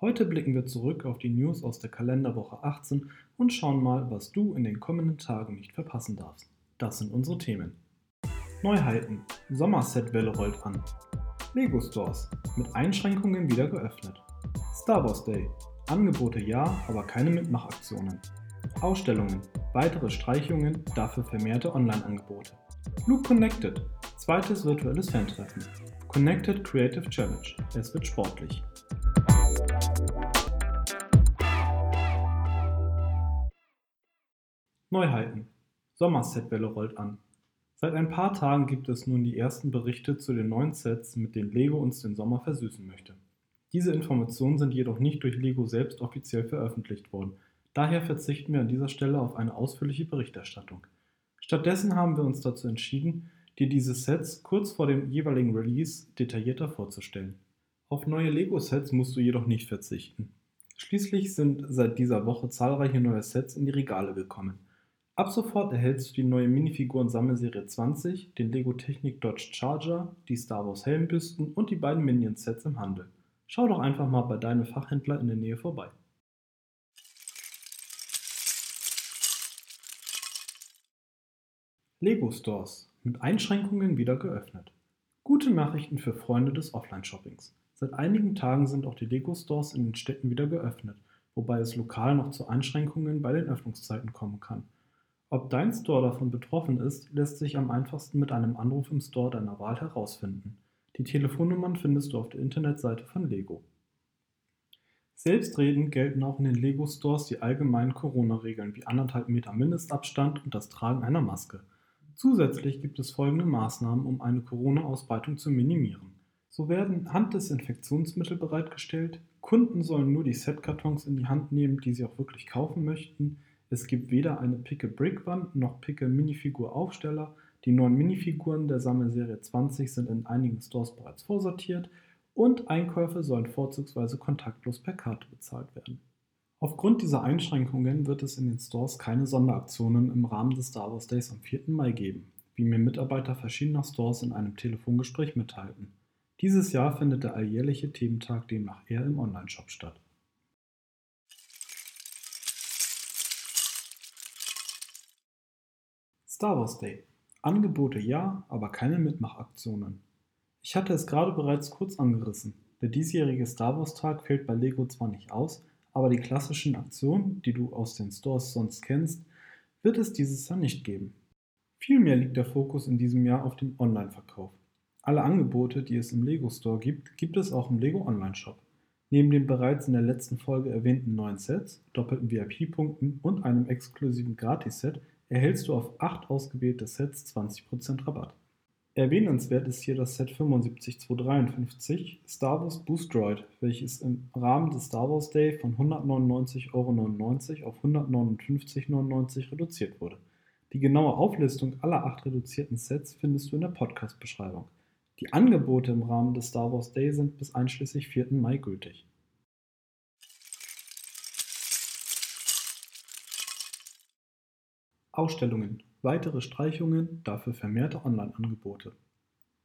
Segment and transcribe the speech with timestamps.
[0.00, 4.30] Heute blicken wir zurück auf die News aus der Kalenderwoche 18 und schauen mal, was
[4.30, 6.48] du in den kommenden Tagen nicht verpassen darfst.
[6.78, 7.72] Das sind unsere Themen.
[8.62, 9.22] Neuheiten.
[9.50, 10.80] Sommerset-Welle rollt an.
[11.54, 12.30] Lego Stores.
[12.56, 14.22] Mit Einschränkungen wieder geöffnet.
[14.72, 15.48] Star Wars Day.
[15.88, 18.20] Angebote ja, aber keine Mitmachaktionen.
[18.80, 19.42] Ausstellungen.
[19.74, 22.52] Weitere Streichungen, dafür vermehrte Online-Angebote.
[23.08, 23.84] Loop Connected.
[24.16, 25.64] Zweites virtuelles Fantreffen.
[26.06, 27.56] Connected Creative Challenge.
[27.76, 28.62] Es wird sportlich.
[34.90, 35.46] Neuheiten.
[35.94, 37.18] Sommerset-Welle rollt an.
[37.74, 41.34] Seit ein paar Tagen gibt es nun die ersten Berichte zu den neuen Sets, mit
[41.34, 43.14] denen Lego uns den Sommer versüßen möchte.
[43.72, 47.34] Diese Informationen sind jedoch nicht durch Lego selbst offiziell veröffentlicht worden.
[47.74, 50.86] Daher verzichten wir an dieser Stelle auf eine ausführliche Berichterstattung.
[51.40, 56.68] Stattdessen haben wir uns dazu entschieden, dir diese Sets kurz vor dem jeweiligen Release detaillierter
[56.68, 57.34] vorzustellen.
[57.90, 60.30] Auf neue Lego-Sets musst du jedoch nicht verzichten.
[60.76, 64.58] Schließlich sind seit dieser Woche zahlreiche neue Sets in die Regale gekommen.
[65.16, 70.66] Ab sofort erhältst du die neue Minifiguren-Sammelserie 20, den Lego Technik Dodge Charger, die Star
[70.66, 73.08] Wars Helmbüsten und die beiden Minion-Sets im Handel.
[73.46, 75.88] Schau doch einfach mal bei deinem Fachhändler in der Nähe vorbei.
[82.00, 84.72] Lego Stores mit Einschränkungen wieder geöffnet.
[85.24, 87.57] Gute Nachrichten für Freunde des Offline-Shoppings.
[87.80, 90.96] Seit einigen Tagen sind auch die Lego Stores in den Städten wieder geöffnet,
[91.36, 94.64] wobei es lokal noch zu Einschränkungen bei den Öffnungszeiten kommen kann.
[95.30, 99.30] Ob dein Store davon betroffen ist, lässt sich am einfachsten mit einem Anruf im Store
[99.30, 100.58] deiner Wahl herausfinden.
[100.96, 103.62] Die Telefonnummern findest du auf der Internetseite von Lego.
[105.14, 110.52] Selbstredend gelten auch in den Lego Stores die allgemeinen Corona-Regeln wie anderthalb Meter Mindestabstand und
[110.52, 111.60] das Tragen einer Maske.
[112.16, 116.17] Zusätzlich gibt es folgende Maßnahmen, um eine Corona-Ausbreitung zu minimieren.
[116.48, 122.04] So werden Handdesinfektionsmittel bereitgestellt, Kunden sollen nur die Setkartons in die Hand nehmen, die sie
[122.04, 123.38] auch wirklich kaufen möchten,
[123.70, 127.34] es gibt weder eine Picke-Brick-Wand noch Picke-Minifigur-Aufsteller.
[127.66, 131.90] Die neuen Minifiguren der Sammelserie 20 sind in einigen Stores bereits vorsortiert
[132.32, 136.00] und Einkäufe sollen vorzugsweise kontaktlos per Karte bezahlt werden.
[136.60, 141.06] Aufgrund dieser Einschränkungen wird es in den Stores keine Sonderaktionen im Rahmen des Star Wars
[141.06, 141.64] Days am 4.
[141.66, 145.92] Mai geben, wie mir Mitarbeiter verschiedener Stores in einem Telefongespräch mitteilten.
[146.40, 150.00] Dieses Jahr findet der alljährliche Thementag demnach eher im Onlineshop statt.
[156.28, 157.02] Star Wars Day.
[157.42, 160.00] Angebote ja, aber keine Mitmachaktionen.
[160.62, 162.54] Ich hatte es gerade bereits kurz angerissen.
[162.80, 167.42] Der diesjährige Star Wars Tag fällt bei Lego zwar nicht aus, aber die klassischen Aktionen,
[167.42, 169.24] die du aus den Stores sonst kennst,
[169.82, 171.14] wird es dieses Jahr nicht geben.
[171.78, 174.52] Vielmehr liegt der Fokus in diesem Jahr auf dem Online-Verkauf.
[175.08, 178.58] Alle Angebote, die es im Lego Store gibt, gibt es auch im Lego Online Shop.
[179.08, 184.36] Neben den bereits in der letzten Folge erwähnten neuen Sets, doppelten VIP-Punkten und einem exklusiven
[184.36, 188.34] Gratis-Set erhältst du auf 8 ausgewählte Sets 20% Rabatt.
[188.96, 195.08] Erwähnenswert ist hier das Set 75253 Star Wars Boost Droid, welches im Rahmen des Star
[195.08, 196.90] Wars Day von 199,99 Euro
[197.70, 200.18] auf 159,99 Euro reduziert wurde.
[200.74, 204.66] Die genaue Auflistung aller acht reduzierten Sets findest du in der Podcast-Beschreibung.
[205.20, 208.28] Die Angebote im Rahmen des Star Wars Day sind bis einschließlich 4.
[208.30, 209.04] Mai gültig.
[215.10, 218.92] Ausstellungen, weitere Streichungen, dafür vermehrte Online-Angebote.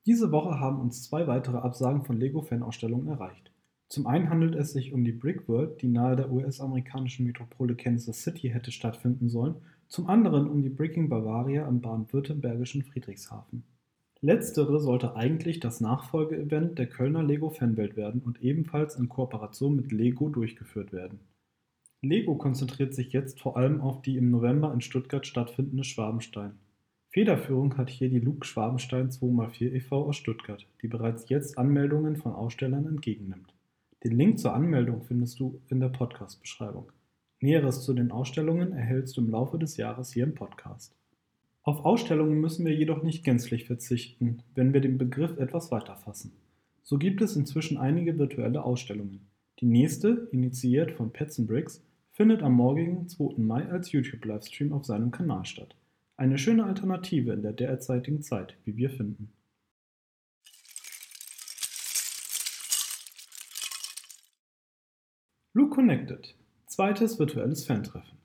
[0.08, 3.52] Diese Woche haben uns zwei weitere Absagen von Lego-Fan-Ausstellungen erreicht.
[3.90, 8.24] Zum einen handelt es sich um die Brick World, die nahe der US-amerikanischen Metropole Kansas
[8.24, 9.58] City hätte stattfinden sollen,
[9.88, 13.64] zum anderen um die Bricking Bavaria im baden-württembergischen Friedrichshafen.
[14.26, 20.30] Letztere sollte eigentlich das Nachfolgeevent der Kölner Lego-Fanwelt werden und ebenfalls in Kooperation mit Lego
[20.30, 21.20] durchgeführt werden.
[22.02, 26.54] Lego konzentriert sich jetzt vor allem auf die im November in Stuttgart stattfindende Schwabenstein.
[27.10, 30.08] Federführung hat hier die Luke Schwabenstein 2x4 e.V.
[30.08, 33.54] aus Stuttgart, die bereits jetzt Anmeldungen von Ausstellern entgegennimmt.
[34.06, 36.94] Den Link zur Anmeldung findest du in der Podcast-Beschreibung.
[37.42, 40.96] Näheres zu den Ausstellungen erhältst du im Laufe des Jahres hier im Podcast.
[41.66, 46.34] Auf Ausstellungen müssen wir jedoch nicht gänzlich verzichten, wenn wir den Begriff etwas weiter fassen.
[46.82, 49.22] So gibt es inzwischen einige virtuelle Ausstellungen.
[49.60, 51.82] Die nächste, initiiert von Pets Bricks,
[52.12, 53.42] findet am morgigen 2.
[53.42, 55.74] Mai als YouTube-Livestream auf seinem Kanal statt.
[56.18, 59.32] Eine schöne Alternative in der derzeitigen Zeit, wie wir finden.
[65.54, 66.36] Luke Connected.
[66.66, 68.23] Zweites virtuelles Fantreffen.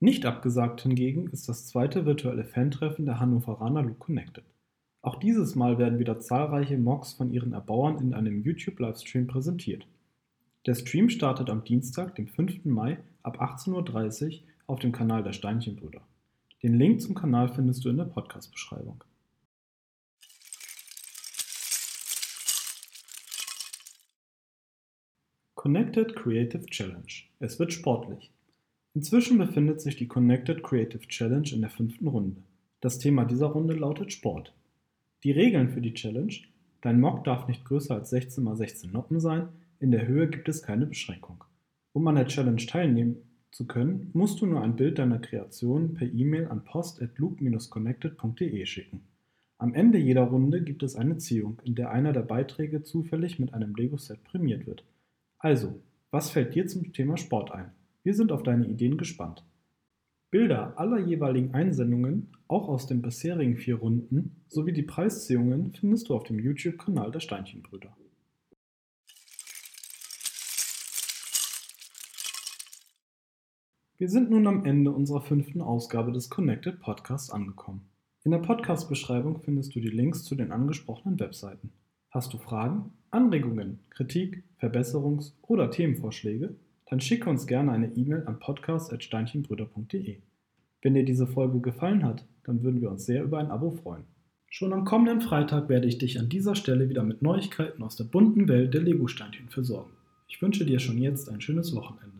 [0.00, 4.44] Nicht abgesagt hingegen ist das zweite virtuelle Fantreffen der Hannoveraner Luke Connected.
[5.02, 9.88] Auch dieses Mal werden wieder zahlreiche Mocks von ihren Erbauern in einem YouTube-Livestream präsentiert.
[10.66, 12.64] Der Stream startet am Dienstag, dem 5.
[12.66, 16.00] Mai ab 18.30 Uhr auf dem Kanal der Steinchenbrüder.
[16.62, 19.02] Den Link zum Kanal findest du in der Podcast-Beschreibung.
[25.56, 27.24] Connected Creative Challenge.
[27.40, 28.30] Es wird sportlich.
[28.98, 32.42] Inzwischen befindet sich die Connected Creative Challenge in der fünften Runde.
[32.80, 34.52] Das Thema dieser Runde lautet Sport.
[35.22, 36.34] Die Regeln für die Challenge:
[36.80, 40.48] Dein Mock darf nicht größer als 16 x 16 Noppen sein, in der Höhe gibt
[40.48, 41.44] es keine Beschränkung.
[41.92, 43.18] Um an der Challenge teilnehmen
[43.52, 49.02] zu können, musst du nur ein Bild deiner Kreation per E-Mail an post@loop-connected.de schicken.
[49.58, 53.54] Am Ende jeder Runde gibt es eine Ziehung, in der einer der Beiträge zufällig mit
[53.54, 54.82] einem Lego-Set prämiert wird.
[55.38, 55.78] Also,
[56.10, 57.70] was fällt dir zum Thema Sport ein?
[58.08, 59.44] Wir sind auf deine Ideen gespannt.
[60.30, 66.14] Bilder aller jeweiligen Einsendungen, auch aus den bisherigen vier Runden, sowie die Preisziehungen findest du
[66.14, 67.94] auf dem YouTube-Kanal der Steinchenbrüder.
[73.98, 77.90] Wir sind nun am Ende unserer fünften Ausgabe des Connected Podcasts angekommen.
[78.24, 81.74] In der Podcast-Beschreibung findest du die Links zu den angesprochenen Webseiten.
[82.08, 86.56] Hast du Fragen, Anregungen, Kritik, Verbesserungs- oder Themenvorschläge?
[86.90, 90.18] Dann schicke uns gerne eine E-Mail an podcast.steinchenbrüder.de.
[90.80, 94.04] Wenn dir diese Folge gefallen hat, dann würden wir uns sehr über ein Abo freuen.
[94.48, 98.04] Schon am kommenden Freitag werde ich dich an dieser Stelle wieder mit Neuigkeiten aus der
[98.04, 99.90] bunten Welt der Lego-Steinchen versorgen.
[100.28, 102.17] Ich wünsche dir schon jetzt ein schönes Wochenende.